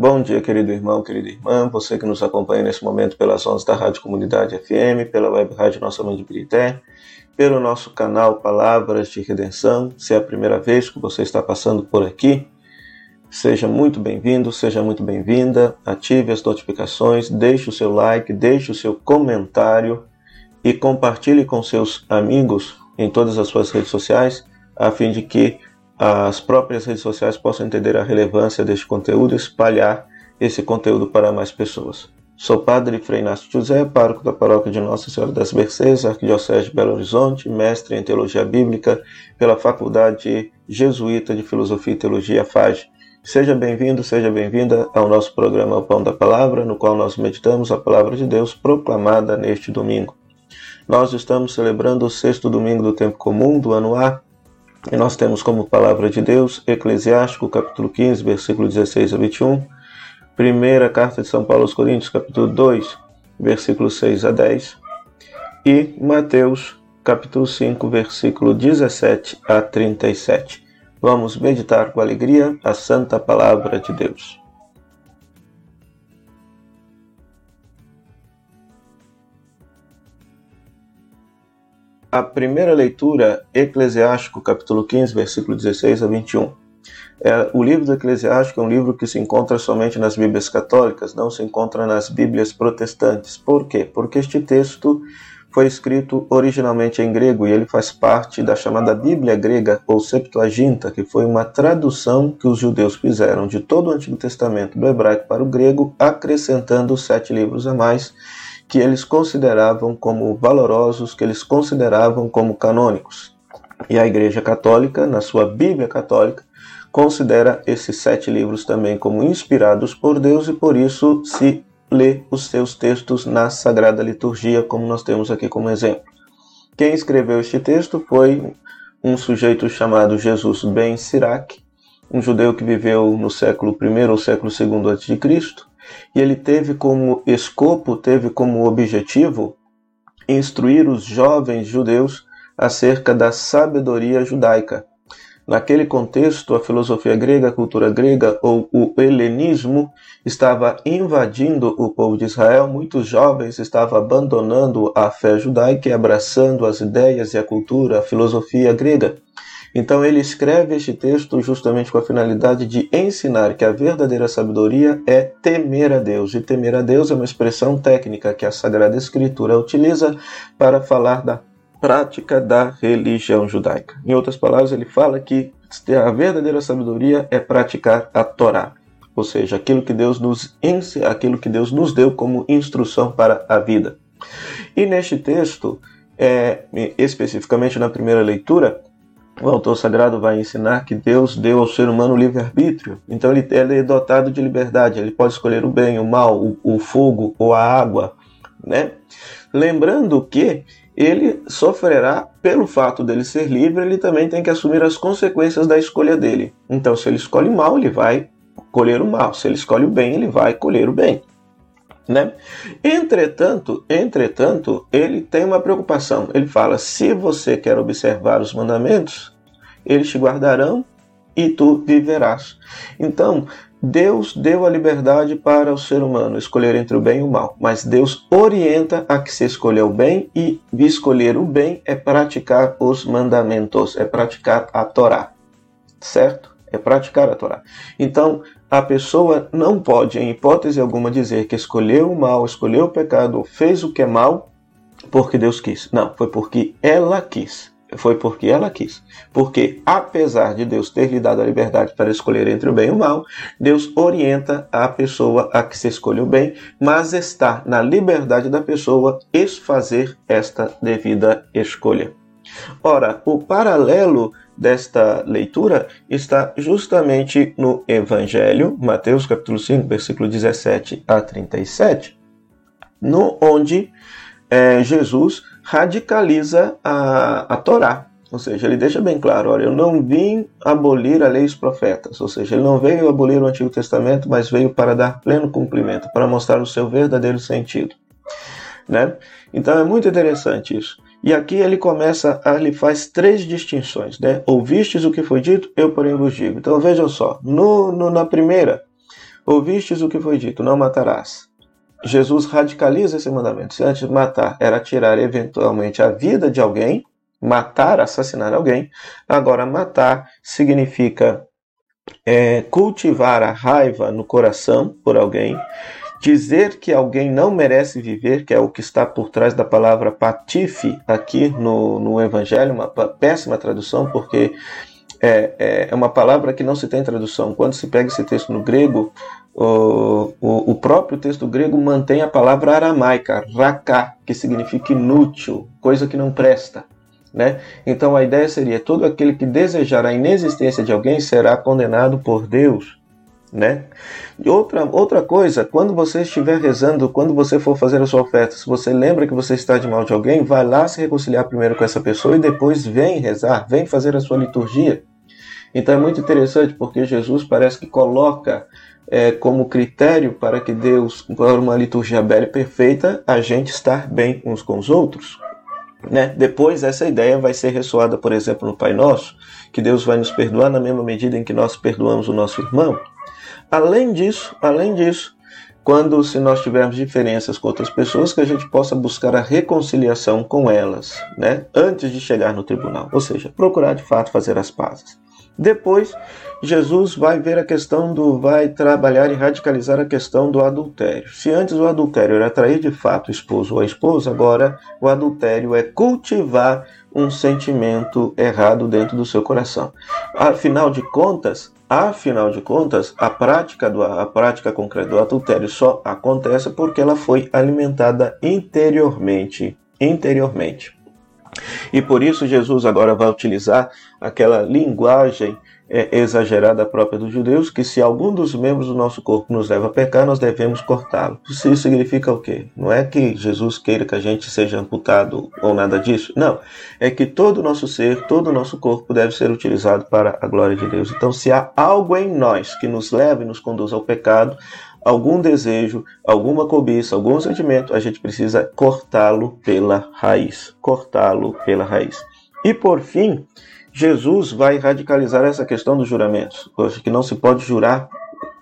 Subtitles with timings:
[0.00, 3.74] Bom dia, querido irmão, querida irmã, você que nos acompanha nesse momento pelas ondas da
[3.74, 6.80] Rádio Comunidade FM, pela web rádio Nossa Mãe de Birité,
[7.36, 9.90] pelo nosso canal Palavras de Redenção.
[9.98, 12.46] Se é a primeira vez que você está passando por aqui,
[13.28, 15.76] seja muito bem-vindo, seja muito bem-vinda.
[15.84, 20.04] Ative as notificações, deixe o seu like, deixe o seu comentário
[20.62, 24.46] e compartilhe com seus amigos em todas as suas redes sociais,
[24.76, 25.58] a fim de que
[25.98, 30.06] as próprias redes sociais possam entender a relevância deste conteúdo e espalhar
[30.40, 32.08] esse conteúdo para mais pessoas.
[32.36, 36.76] Sou padre Frei Inácio José, pároco da paróquia de Nossa Senhora das Mercês, arquidiocese de
[36.76, 39.02] Belo Horizonte, mestre em Teologia Bíblica
[39.36, 42.88] pela Faculdade Jesuíta de Filosofia e Teologia FAGE.
[43.24, 47.72] Seja bem-vindo, seja bem-vinda ao nosso programa O Pão da Palavra, no qual nós meditamos
[47.72, 50.16] a Palavra de Deus proclamada neste domingo.
[50.86, 54.22] Nós estamos celebrando o sexto domingo do tempo comum do ano A,
[54.90, 59.66] e nós temos como palavra de Deus Eclesiástico, capítulo 15, versículo 16 a 21,
[60.34, 62.98] primeira carta de São Paulo aos Coríntios, capítulo 2,
[63.38, 64.76] versículo 6 a 10,
[65.66, 70.66] e Mateus, capítulo 5, versículo 17 a 37.
[71.00, 74.40] Vamos meditar com alegria a santa palavra de Deus.
[82.10, 86.52] A primeira leitura, Eclesiástico, capítulo 15, versículo 16 a 21.
[87.20, 91.14] É, o livro do Eclesiástico é um livro que se encontra somente nas Bíblias católicas,
[91.14, 93.36] não se encontra nas Bíblias protestantes.
[93.36, 93.84] Por quê?
[93.84, 95.02] Porque este texto
[95.50, 100.90] foi escrito originalmente em grego e ele faz parte da chamada Bíblia grega ou Septuaginta,
[100.90, 105.28] que foi uma tradução que os judeus fizeram de todo o Antigo Testamento do hebraico
[105.28, 108.14] para o grego, acrescentando sete livros a mais
[108.68, 113.34] que eles consideravam como valorosos, que eles consideravam como canônicos.
[113.88, 116.44] E a Igreja Católica, na sua Bíblia Católica,
[116.92, 122.46] considera esses sete livros também como inspirados por Deus e por isso se lê os
[122.46, 126.02] seus textos na Sagrada Liturgia, como nós temos aqui como exemplo.
[126.76, 128.52] Quem escreveu este texto foi
[129.02, 131.58] um sujeito chamado Jesus Ben Sirac,
[132.10, 135.18] um judeu que viveu no século I ou século II a.C.,
[136.14, 139.56] e ele teve como escopo, teve como objetivo
[140.28, 142.26] instruir os jovens judeus
[142.56, 144.84] acerca da sabedoria judaica.
[145.48, 149.90] Naquele contexto, a filosofia grega, a cultura grega ou o helenismo
[150.22, 152.68] estava invadindo o povo de Israel.
[152.68, 158.02] Muitos jovens estavam abandonando a fé judaica e abraçando as ideias e a cultura, a
[158.02, 159.16] filosofia grega.
[159.74, 165.00] Então ele escreve este texto justamente com a finalidade de ensinar que a verdadeira sabedoria
[165.06, 166.34] é temer a Deus.
[166.34, 170.16] E temer a Deus é uma expressão técnica que a Sagrada Escritura utiliza
[170.56, 171.40] para falar da
[171.80, 173.96] prática da religião judaica.
[174.04, 175.52] Em outras palavras, ele fala que
[176.04, 178.72] a verdadeira sabedoria é praticar a Torá,
[179.14, 180.56] ou seja, aquilo que Deus nos
[181.08, 183.98] aquilo que Deus nos deu como instrução para a vida.
[184.76, 185.80] E neste texto,
[186.16, 186.64] é,
[186.96, 188.80] especificamente na primeira leitura,
[189.40, 193.00] o autor sagrado vai ensinar que Deus deu ao ser humano livre-arbítrio.
[193.08, 196.58] Então ele, ele, é dotado de liberdade, ele pode escolher o bem, o mal, o,
[196.62, 198.14] o fogo ou a água.
[198.64, 198.92] Né?
[199.52, 200.64] Lembrando que
[200.96, 205.78] ele sofrerá pelo fato dele ser livre, ele também tem que assumir as consequências da
[205.78, 206.52] escolha dele.
[206.68, 208.28] Então, se ele escolhe o mal, ele vai
[208.72, 209.32] colher o mal.
[209.32, 211.22] Se ele escolhe o bem, ele vai colher o bem.
[212.08, 212.32] Né?
[212.82, 216.30] Entretanto, entretanto, ele tem uma preocupação.
[216.32, 219.36] Ele fala: se você quer observar os mandamentos,
[219.84, 220.84] eles te guardarão
[221.36, 222.58] e tu viverás.
[222.98, 223.46] Então,
[223.80, 227.56] Deus deu a liberdade para o ser humano escolher entre o bem e o mal,
[227.60, 232.76] mas Deus orienta a que se escolha o bem e escolher o bem é praticar
[232.80, 235.30] os mandamentos, é praticar a Torá,
[236.00, 236.56] certo?
[236.72, 237.62] É praticar a Torá.
[237.98, 242.90] Então, a pessoa não pode, em hipótese alguma, dizer que escolheu o mal, escolheu o
[242.90, 244.52] pecado, fez o que é mal
[245.10, 245.90] porque Deus quis.
[245.92, 247.72] Não, foi porque ela quis.
[247.96, 249.02] Foi porque ela quis.
[249.32, 252.90] Porque, apesar de Deus ter lhe dado a liberdade para escolher entre o bem e
[252.90, 253.24] o mal,
[253.58, 258.60] Deus orienta a pessoa a que se escolha o bem, mas está na liberdade da
[258.60, 259.18] pessoa
[259.64, 262.17] fazer esta devida escolha.
[262.82, 271.20] Ora, o paralelo desta leitura está justamente no Evangelho, Mateus capítulo 5, versículo 17 a
[271.20, 272.18] 37,
[273.00, 273.92] no onde
[274.50, 278.06] é, Jesus radicaliza a, a Torá.
[278.30, 281.54] Ou seja, ele deixa bem claro: olha, eu não vim abolir a lei e os
[281.54, 282.20] profetas.
[282.20, 286.08] Ou seja, ele não veio abolir o Antigo Testamento, mas veio para dar pleno cumprimento,
[286.12, 287.94] para mostrar o seu verdadeiro sentido.
[288.88, 289.14] Né?
[289.52, 290.98] Então é muito interessante isso.
[291.22, 294.42] E aqui ele começa, ele faz três distinções, né?
[294.46, 296.58] Ouvistes o que foi dito, eu porém vos digo.
[296.58, 298.82] Então vejam só, no, no, na primeira,
[299.50, 301.48] Ouvistes o que foi dito: não matarás.
[302.04, 303.72] Jesus radicaliza esse mandamento.
[303.72, 307.02] Se antes matar era tirar eventualmente a vida de alguém,
[307.40, 308.90] matar, assassinar alguém,
[309.26, 311.46] agora matar significa
[312.26, 315.58] é, cultivar a raiva no coração por alguém,
[316.20, 320.10] dizer que alguém não merece viver, que é o que está por trás da palavra
[320.10, 324.52] patife aqui no, no Evangelho, uma péssima tradução, porque
[325.20, 327.54] é, é uma palavra que não se tem tradução.
[327.54, 329.12] Quando se pega esse texto no grego,
[329.54, 336.06] o, o, o próprio texto grego mantém a palavra aramaica, raká, que significa inútil, coisa
[336.06, 336.84] que não presta.
[337.32, 337.60] Né?
[337.86, 342.46] Então a ideia seria: todo aquele que desejar a inexistência de alguém será condenado por
[342.46, 342.97] Deus.
[343.52, 343.84] Né?
[344.44, 348.66] Outra, outra coisa, quando você estiver rezando, quando você for fazer a sua oferta, se
[348.66, 351.84] você lembra que você está de mal de alguém, vai lá se reconciliar primeiro com
[351.84, 355.02] essa pessoa e depois vem rezar, vem fazer a sua liturgia.
[355.74, 358.66] Então é muito interessante porque Jesus parece que coloca
[359.10, 364.06] é, como critério para que Deus, para uma liturgia bela e perfeita, a gente estar
[364.06, 365.38] bem uns com os outros.
[366.10, 366.34] Né?
[366.36, 369.36] Depois, essa ideia vai ser ressoada, por exemplo, no Pai Nosso,
[369.72, 372.98] que Deus vai nos perdoar na mesma medida em que nós perdoamos o nosso irmão.
[373.70, 375.36] Além disso, além disso,
[375.84, 380.44] quando se nós tivermos diferenças com outras pessoas, que a gente possa buscar a reconciliação
[380.44, 381.66] com elas, né?
[381.74, 385.18] Antes de chegar no tribunal, ou seja, procurar de fato fazer as pazes.
[385.58, 386.14] Depois,
[386.62, 391.28] Jesus vai ver a questão do, vai trabalhar e radicalizar a questão do adultério.
[391.30, 395.08] Se antes o adultério era atrair de fato o esposo ou a esposa, agora o
[395.08, 399.92] adultério é cultivar um sentimento errado dentro do seu coração.
[400.36, 406.02] Afinal de contas, afinal de contas, a prática do a prática concreta do adultério só
[406.04, 410.96] acontece porque ela foi alimentada interiormente, interiormente.
[411.92, 413.90] E por isso Jesus agora vai utilizar
[414.20, 415.56] aquela linguagem
[415.88, 419.86] é, exagerada própria dos judeus, que se algum dos membros do nosso corpo nos leva
[419.86, 421.40] a pecar, nós devemos cortá-lo.
[421.48, 422.66] Isso significa o quê?
[422.76, 426.32] Não é que Jesus queira que a gente seja amputado ou nada disso.
[426.36, 426.58] Não.
[427.00, 430.46] É que todo o nosso ser, todo o nosso corpo deve ser utilizado para a
[430.46, 431.10] glória de Deus.
[431.10, 434.56] Então, se há algo em nós que nos leva e nos conduz ao pecado,
[435.04, 440.74] algum desejo, alguma cobiça, algum sentimento, a gente precisa cortá-lo pela raiz.
[440.80, 442.22] Cortá-lo pela raiz.
[442.64, 443.46] E por fim,
[443.98, 446.70] Jesus vai radicalizar essa questão dos juramentos,
[447.02, 448.08] que não se pode jurar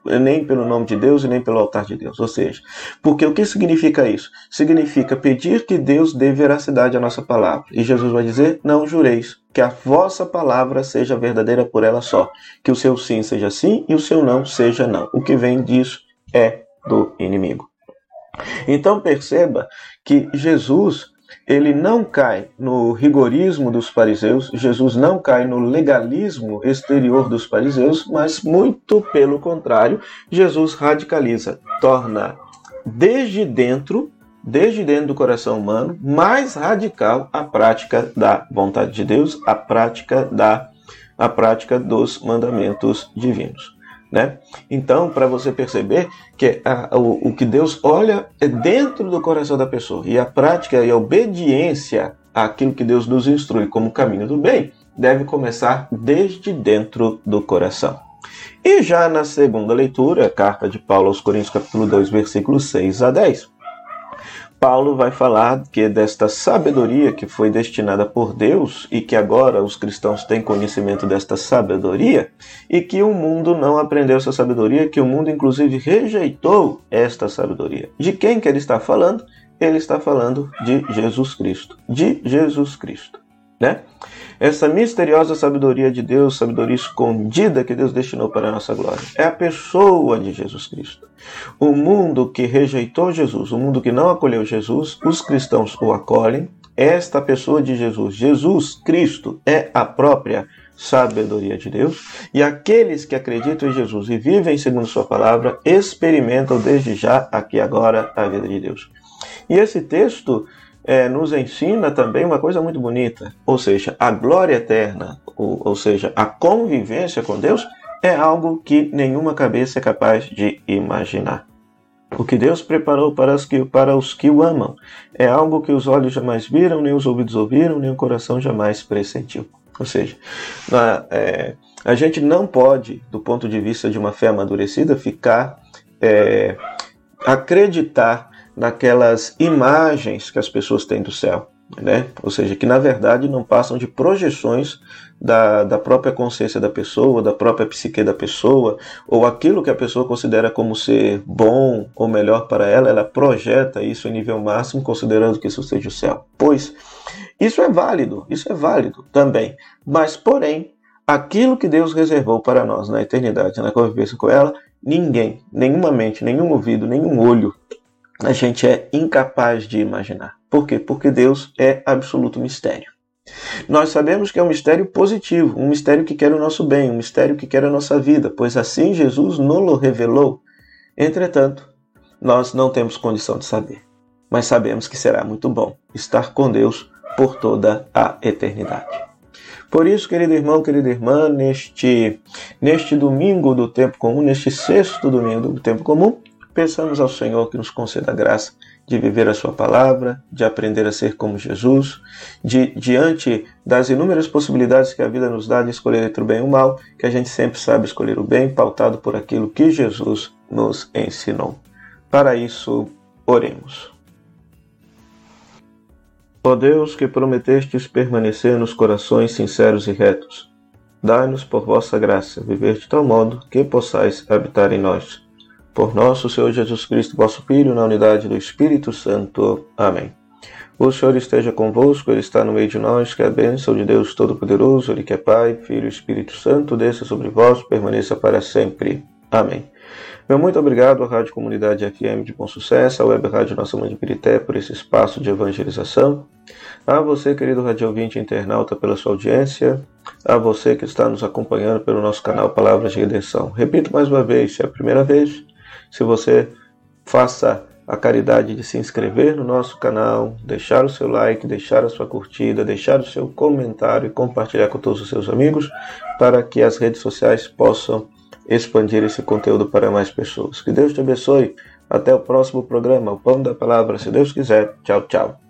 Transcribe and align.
nem 0.02 0.46
pelo 0.46 0.64
nome 0.64 0.86
de 0.86 0.96
Deus 0.96 1.24
e 1.24 1.28
nem 1.28 1.42
pelo 1.42 1.58
altar 1.58 1.84
de 1.84 1.94
Deus. 1.94 2.18
Ou 2.18 2.26
seja, 2.26 2.62
porque 3.02 3.26
o 3.26 3.34
que 3.34 3.44
significa 3.44 4.08
isso? 4.08 4.30
Significa 4.50 5.14
pedir 5.14 5.66
que 5.66 5.76
Deus 5.76 6.14
dê 6.14 6.32
veracidade 6.32 6.96
à 6.96 7.00
nossa 7.00 7.20
palavra. 7.20 7.66
E 7.70 7.82
Jesus 7.82 8.10
vai 8.10 8.22
dizer: 8.22 8.60
Não 8.64 8.86
jureis, 8.86 9.36
que 9.52 9.60
a 9.60 9.68
vossa 9.68 10.24
palavra 10.24 10.82
seja 10.82 11.18
verdadeira 11.18 11.66
por 11.66 11.84
ela 11.84 12.00
só. 12.00 12.30
Que 12.64 12.72
o 12.72 12.76
seu 12.76 12.96
sim 12.96 13.22
seja 13.22 13.50
sim 13.50 13.84
e 13.86 13.94
o 13.94 14.00
seu 14.00 14.24
não 14.24 14.42
seja 14.46 14.86
não. 14.86 15.10
O 15.12 15.20
que 15.20 15.36
vem 15.36 15.62
disso 15.62 16.00
é 16.32 16.62
do 16.88 17.14
inimigo. 17.18 17.68
Então 18.66 19.00
perceba 19.00 19.68
que 20.02 20.30
Jesus 20.32 21.14
ele 21.46 21.72
não 21.72 22.04
cai 22.04 22.48
no 22.58 22.92
rigorismo 22.92 23.70
dos 23.70 23.88
fariseus, 23.88 24.50
Jesus 24.54 24.96
não 24.96 25.18
cai 25.18 25.46
no 25.46 25.58
legalismo 25.58 26.60
exterior 26.64 27.28
dos 27.28 27.44
fariseus, 27.44 28.06
mas 28.06 28.42
muito 28.42 29.00
pelo 29.12 29.38
contrário, 29.38 30.00
Jesus 30.30 30.74
radicaliza, 30.74 31.60
torna 31.80 32.36
desde 32.84 33.44
dentro, 33.44 34.10
desde 34.42 34.84
dentro 34.84 35.08
do 35.08 35.14
coração 35.14 35.58
humano, 35.58 35.98
mais 36.00 36.54
radical 36.54 37.28
a 37.32 37.42
prática 37.42 38.10
da 38.16 38.46
vontade 38.50 38.92
de 38.92 39.04
Deus, 39.04 39.40
a 39.46 39.54
prática 39.54 40.24
da 40.30 40.70
a 41.18 41.28
prática 41.30 41.78
dos 41.78 42.20
mandamentos 42.20 43.10
divinos. 43.16 43.75
Né? 44.10 44.38
Então, 44.70 45.10
para 45.10 45.26
você 45.26 45.50
perceber 45.50 46.08
que 46.36 46.60
a, 46.64 46.96
o, 46.96 47.28
o 47.28 47.34
que 47.34 47.44
Deus 47.44 47.80
olha 47.82 48.26
é 48.40 48.46
dentro 48.46 49.10
do 49.10 49.20
coração 49.20 49.56
da 49.58 49.66
pessoa 49.66 50.04
e 50.06 50.16
a 50.18 50.24
prática 50.24 50.84
e 50.84 50.90
a 50.90 50.96
obediência 50.96 52.14
àquilo 52.32 52.72
que 52.72 52.84
Deus 52.84 53.06
nos 53.06 53.26
instrui 53.26 53.66
como 53.66 53.90
caminho 53.90 54.26
do 54.26 54.36
bem 54.36 54.72
deve 54.96 55.24
começar 55.24 55.88
desde 55.90 56.52
dentro 56.52 57.20
do 57.26 57.42
coração. 57.42 57.98
E 58.64 58.82
já 58.82 59.08
na 59.08 59.24
segunda 59.24 59.72
leitura, 59.72 60.28
carta 60.28 60.68
de 60.68 60.78
Paulo 60.78 61.08
aos 61.08 61.20
Coríntios, 61.20 61.50
capítulo 61.50 61.86
2, 61.86 62.08
versículos 62.08 62.70
6 62.70 63.02
a 63.02 63.10
10, 63.10 63.48
Paulo 64.66 64.96
vai 64.96 65.12
falar 65.12 65.62
que 65.70 65.88
desta 65.88 66.28
sabedoria 66.28 67.12
que 67.12 67.28
foi 67.28 67.50
destinada 67.50 68.04
por 68.04 68.34
Deus 68.34 68.88
e 68.90 69.00
que 69.00 69.14
agora 69.14 69.62
os 69.62 69.76
cristãos 69.76 70.24
têm 70.24 70.42
conhecimento 70.42 71.06
desta 71.06 71.36
sabedoria 71.36 72.32
e 72.68 72.80
que 72.80 73.00
o 73.00 73.14
mundo 73.14 73.56
não 73.56 73.78
aprendeu 73.78 74.16
essa 74.16 74.32
sabedoria, 74.32 74.88
que 74.88 75.00
o 75.00 75.06
mundo 75.06 75.30
inclusive 75.30 75.78
rejeitou 75.78 76.80
esta 76.90 77.28
sabedoria. 77.28 77.90
De 77.96 78.12
quem 78.12 78.40
que 78.40 78.48
ele 78.48 78.58
está 78.58 78.80
falando? 78.80 79.24
Ele 79.60 79.78
está 79.78 80.00
falando 80.00 80.50
de 80.64 80.84
Jesus 80.92 81.36
Cristo. 81.36 81.78
De 81.88 82.20
Jesus 82.24 82.74
Cristo, 82.74 83.20
né? 83.58 83.80
Essa 84.38 84.68
misteriosa 84.68 85.34
sabedoria 85.34 85.90
de 85.90 86.02
Deus, 86.02 86.36
sabedoria 86.36 86.74
escondida 86.74 87.64
que 87.64 87.74
Deus 87.74 87.92
destinou 87.92 88.28
para 88.28 88.48
a 88.48 88.52
nossa 88.52 88.74
glória, 88.74 89.02
é 89.16 89.24
a 89.24 89.30
pessoa 89.30 90.18
de 90.18 90.32
Jesus 90.32 90.66
Cristo. 90.66 91.08
O 91.58 91.72
mundo 91.72 92.30
que 92.30 92.44
rejeitou 92.44 93.10
Jesus, 93.10 93.50
o 93.52 93.58
mundo 93.58 93.80
que 93.80 93.90
não 93.90 94.10
acolheu 94.10 94.44
Jesus, 94.44 94.98
os 95.04 95.22
cristãos 95.22 95.76
o 95.80 95.92
acolhem. 95.92 96.48
Esta 96.76 97.22
pessoa 97.22 97.62
de 97.62 97.74
Jesus, 97.74 98.14
Jesus 98.14 98.74
Cristo, 98.84 99.40
é 99.46 99.70
a 99.72 99.86
própria 99.86 100.46
sabedoria 100.76 101.56
de 101.56 101.70
Deus, 101.70 102.28
e 102.34 102.42
aqueles 102.42 103.06
que 103.06 103.14
acreditam 103.14 103.70
em 103.70 103.72
Jesus 103.72 104.10
e 104.10 104.18
vivem 104.18 104.58
segundo 104.58 104.86
Sua 104.86 105.04
palavra 105.04 105.58
experimentam 105.64 106.60
desde 106.60 106.94
já, 106.94 107.28
aqui 107.32 107.58
agora, 107.58 108.12
a 108.14 108.28
vida 108.28 108.46
de 108.46 108.60
Deus. 108.60 108.90
E 109.48 109.54
esse 109.54 109.80
texto 109.80 110.46
é, 110.86 111.08
nos 111.08 111.32
ensina 111.32 111.90
também 111.90 112.24
uma 112.24 112.38
coisa 112.38 112.62
muito 112.62 112.78
bonita, 112.78 113.34
ou 113.44 113.58
seja, 113.58 113.96
a 113.98 114.10
glória 114.12 114.54
eterna, 114.54 115.20
ou, 115.36 115.60
ou 115.64 115.74
seja, 115.74 116.12
a 116.14 116.24
convivência 116.24 117.22
com 117.22 117.38
Deus 117.40 117.66
é 118.02 118.14
algo 118.14 118.62
que 118.64 118.88
nenhuma 118.92 119.34
cabeça 119.34 119.80
é 119.80 119.82
capaz 119.82 120.26
de 120.26 120.60
imaginar. 120.66 121.44
O 122.16 122.24
que 122.24 122.38
Deus 122.38 122.62
preparou 122.62 123.12
para 123.12 123.34
os, 123.34 123.44
que, 123.44 123.64
para 123.64 123.96
os 123.96 124.14
que 124.14 124.30
o 124.30 124.42
amam 124.42 124.76
é 125.12 125.26
algo 125.26 125.60
que 125.60 125.72
os 125.72 125.88
olhos 125.88 126.12
jamais 126.12 126.46
viram, 126.46 126.80
nem 126.80 126.94
os 126.94 127.04
ouvidos 127.04 127.34
ouviram, 127.34 127.80
nem 127.80 127.90
o 127.90 127.96
coração 127.96 128.40
jamais 128.40 128.80
pressentiu. 128.82 129.46
Ou 129.78 129.84
seja, 129.84 130.16
a, 130.72 131.04
é, 131.10 131.54
a 131.84 131.94
gente 131.96 132.20
não 132.20 132.46
pode, 132.46 133.02
do 133.10 133.18
ponto 133.18 133.48
de 133.48 133.60
vista 133.60 133.90
de 133.90 133.98
uma 133.98 134.12
fé 134.12 134.28
amadurecida, 134.28 134.96
ficar 134.96 135.58
é, 136.00 136.56
acreditar 137.26 138.30
naquelas 138.56 139.36
imagens 139.38 140.30
que 140.30 140.38
as 140.38 140.48
pessoas 140.48 140.84
têm 140.84 141.02
do 141.02 141.12
céu. 141.12 141.50
né? 141.82 142.06
ou 142.22 142.30
seja, 142.30 142.54
que 142.54 142.64
na 142.64 142.78
verdade 142.78 143.28
não 143.28 143.42
passam 143.42 143.76
de 143.76 143.88
projeções 143.88 144.78
da, 145.20 145.64
da 145.64 145.78
própria 145.78 146.12
consciência 146.12 146.60
da 146.60 146.68
pessoa, 146.68 147.22
da 147.22 147.32
própria 147.32 147.66
psique 147.66 148.04
da 148.04 148.14
pessoa, 148.14 148.78
ou 149.06 149.26
aquilo 149.26 149.62
que 149.62 149.70
a 149.70 149.74
pessoa 149.74 150.06
considera 150.06 150.50
como 150.50 150.76
ser 150.76 151.22
bom 151.26 151.88
ou 151.94 152.06
melhor 152.06 152.46
para 152.46 152.68
ela, 152.68 152.88
ela 152.88 153.04
projeta 153.04 153.82
isso 153.82 154.06
em 154.08 154.12
nível 154.12 154.38
máximo, 154.38 154.82
considerando 154.82 155.38
que 155.38 155.48
isso 155.48 155.62
seja 155.62 155.88
o 155.88 155.92
céu. 155.92 156.26
Pois 156.38 156.74
isso 157.40 157.60
é 157.60 157.68
válido, 157.68 158.26
isso 158.30 158.50
é 158.50 158.54
válido 158.54 159.04
também, 159.12 159.56
mas 159.84 160.16
porém, 160.16 160.72
aquilo 161.06 161.56
que 161.56 161.68
Deus 161.68 161.92
reservou 161.92 162.40
para 162.40 162.64
nós 162.64 162.88
na 162.88 163.02
eternidade, 163.02 163.60
na 163.60 163.72
convivência 163.72 164.16
com 164.16 164.28
ela, 164.28 164.54
ninguém, 164.82 165.40
nenhuma 165.52 165.90
mente, 165.90 166.24
nenhum 166.24 166.50
ouvido, 166.50 166.86
nenhum 166.86 167.18
olho, 167.20 167.54
a 168.22 168.32
gente 168.32 168.66
é 168.66 168.88
incapaz 168.92 169.64
de 169.64 169.78
imaginar. 169.78 170.34
Por 170.48 170.66
quê? 170.66 170.78
Porque 170.78 171.10
Deus 171.10 171.52
é 171.58 171.82
absoluto 171.84 172.40
mistério. 172.40 172.90
Nós 173.68 173.88
sabemos 173.88 174.30
que 174.30 174.38
é 174.38 174.42
um 174.42 174.48
mistério 174.48 174.86
positivo, 174.86 175.58
um 175.58 175.68
mistério 175.68 176.04
que 176.04 176.14
quer 176.14 176.32
o 176.32 176.38
nosso 176.38 176.64
bem, 176.64 176.90
um 176.90 176.96
mistério 176.96 177.36
que 177.36 177.46
quer 177.46 177.64
a 177.64 177.70
nossa 177.70 177.98
vida, 177.98 178.30
pois 178.30 178.56
assim 178.56 178.94
Jesus 178.94 179.38
nos 179.38 179.80
revelou. 179.80 180.40
Entretanto, 180.96 181.68
nós 182.20 182.54
não 182.54 182.70
temos 182.70 182.96
condição 182.96 183.38
de 183.38 183.44
saber, 183.44 183.82
mas 184.30 184.46
sabemos 184.46 184.86
que 184.86 184.96
será 184.96 185.24
muito 185.24 185.48
bom 185.48 185.76
estar 185.94 186.32
com 186.32 186.50
Deus 186.50 186.90
por 187.16 187.36
toda 187.36 187.88
a 187.92 188.16
eternidade. 188.22 189.06
Por 189.70 189.86
isso, 189.86 190.08
querido 190.08 190.32
irmão, 190.32 190.62
querida 190.62 190.88
irmã, 190.88 191.28
neste, 191.28 192.20
neste 192.60 192.96
domingo 192.96 193.54
do 193.54 193.68
tempo 193.68 193.98
comum, 193.98 194.22
neste 194.22 194.50
sexto 194.50 195.10
domingo 195.10 195.48
do 195.48 195.60
tempo 195.60 195.82
comum, 195.82 196.18
peçamos 196.56 197.00
ao 197.00 197.08
Senhor 197.08 197.50
que 197.50 197.58
nos 197.58 197.68
conceda 197.68 198.12
a 198.12 198.14
graça 198.14 198.52
de 198.86 198.98
viver 198.98 199.28
a 199.28 199.34
Sua 199.34 199.52
palavra, 199.52 200.24
de 200.32 200.42
aprender 200.42 200.86
a 200.86 200.92
ser 200.92 201.14
como 201.14 201.38
Jesus, 201.38 202.00
de, 202.42 202.68
diante 202.74 203.44
das 203.64 203.90
inúmeras 203.90 204.26
possibilidades 204.26 204.94
que 204.94 205.02
a 205.02 205.08
vida 205.08 205.28
nos 205.28 205.46
dá 205.46 205.62
de 205.62 205.68
escolher 205.68 206.02
entre 206.02 206.22
o 206.22 206.26
bem 206.26 206.38
e 206.38 206.40
o 206.40 206.48
mal, 206.48 206.80
que 206.98 207.04
a 207.04 207.10
gente 207.10 207.28
sempre 207.28 207.60
sabe 207.60 207.84
escolher 207.84 208.18
o 208.18 208.24
bem, 208.24 208.48
pautado 208.48 208.96
por 208.96 209.14
aquilo 209.14 209.50
que 209.50 209.70
Jesus 209.70 210.32
nos 210.50 210.90
ensinou. 210.94 211.58
Para 212.10 212.34
isso, 212.34 212.88
oremos. 213.26 213.92
Ó 216.42 216.56
Deus, 216.56 216.96
que 216.96 217.06
prometestes 217.06 217.86
permanecer 217.86 218.58
nos 218.58 218.72
corações 218.72 219.32
sinceros 219.32 219.86
e 219.88 219.92
retos, 219.92 220.50
dai-nos 221.02 221.44
por 221.44 221.66
vossa 221.66 221.98
graça 221.98 222.40
viver 222.40 222.78
de 222.78 222.88
tal 222.88 223.04
modo 223.04 223.42
que 223.50 223.62
possais 223.62 224.24
habitar 224.30 224.72
em 224.72 224.78
nós 224.78 225.25
por 225.76 225.94
nosso 225.94 226.30
Senhor 226.30 226.50
Jesus 226.52 226.86
Cristo, 226.86 227.14
vosso 227.14 227.42
Filho, 227.42 227.74
na 227.74 227.84
unidade 227.84 228.26
do 228.26 228.34
Espírito 228.34 228.94
Santo. 228.94 229.66
Amém. 229.76 230.10
O 230.78 230.90
Senhor 230.90 231.14
esteja 231.14 231.52
convosco, 231.52 232.10
Ele 232.10 232.20
está 232.20 232.42
no 232.42 232.54
meio 232.54 232.66
de 232.66 232.78
nós, 232.78 233.12
que 233.12 233.22
a 233.22 233.28
bênção 233.28 233.76
de 233.76 233.84
Deus 233.84 234.14
Todo-Poderoso, 234.14 234.90
Ele 234.90 235.02
que 235.02 235.12
é 235.12 235.18
Pai, 235.18 235.54
Filho 235.54 235.84
e 235.84 235.88
Espírito 235.88 236.34
Santo, 236.34 236.78
desça 236.78 237.04
sobre 237.04 237.28
vós, 237.28 237.62
permaneça 237.62 238.16
para 238.16 238.40
sempre. 238.40 239.04
Amém. 239.30 239.70
Meu 240.26 240.38
muito 240.38 240.58
obrigado 240.58 241.04
à 241.04 241.06
Rádio 241.06 241.34
Comunidade 241.34 241.84
FM 241.84 242.24
de 242.24 242.32
Bom 242.32 242.46
Sucesso, 242.46 243.02
à 243.02 243.04
Web 243.04 243.28
Rádio 243.28 243.54
Nossa 243.54 243.76
Mãe 243.76 243.90
de 243.90 243.96
Pirité, 243.96 244.38
por 244.38 244.56
esse 244.56 244.72
espaço 244.72 245.20
de 245.20 245.28
evangelização. 245.28 246.26
A 246.86 247.00
você, 247.00 247.34
querido 247.34 247.62
rádio 247.62 247.86
ouvinte 247.86 248.18
internauta, 248.18 248.74
pela 248.74 248.96
sua 248.96 249.12
audiência. 249.12 249.84
A 250.24 250.38
você 250.38 250.74
que 250.74 250.86
está 250.86 251.06
nos 251.06 251.22
acompanhando 251.22 251.80
pelo 251.80 252.00
nosso 252.00 252.22
canal 252.22 252.48
Palavras 252.48 252.94
de 252.94 253.00
Redenção. 253.00 253.50
Repito 253.50 253.92
mais 253.92 254.08
uma 254.08 254.24
vez, 254.24 254.56
se 254.56 254.62
é 254.62 254.64
a 254.64 254.68
primeira 254.68 255.04
vez, 255.04 255.44
se 255.90 256.02
você 256.04 256.48
faça 257.04 257.64
a 257.86 257.96
caridade 257.96 258.54
de 258.54 258.64
se 258.64 258.76
inscrever 258.78 259.36
no 259.36 259.44
nosso 259.44 259.78
canal, 259.78 260.36
deixar 260.44 260.84
o 260.84 260.88
seu 260.88 261.06
like, 261.06 261.46
deixar 261.46 261.84
a 261.84 261.88
sua 261.88 262.06
curtida, 262.06 262.64
deixar 262.64 262.98
o 262.98 263.06
seu 263.06 263.28
comentário 263.28 264.08
e 264.08 264.10
compartilhar 264.10 264.68
com 264.68 264.78
todos 264.78 265.00
os 265.00 265.08
seus 265.08 265.28
amigos 265.28 265.70
para 266.18 266.42
que 266.42 266.62
as 266.62 266.78
redes 266.78 267.00
sociais 267.00 267.46
possam 267.46 268.08
expandir 268.48 269.04
esse 269.04 269.22
conteúdo 269.22 269.66
para 269.66 269.90
mais 269.90 270.10
pessoas. 270.10 270.60
Que 270.60 270.72
Deus 270.72 270.92
te 270.92 271.00
abençoe. 271.00 271.54
Até 271.88 272.12
o 272.12 272.18
próximo 272.18 272.64
programa, 272.64 273.12
o 273.12 273.20
Pão 273.20 273.40
da 273.40 273.54
Palavra, 273.54 273.98
se 273.98 274.10
Deus 274.10 274.32
quiser. 274.32 274.74
Tchau, 274.82 275.02
tchau. 275.02 275.45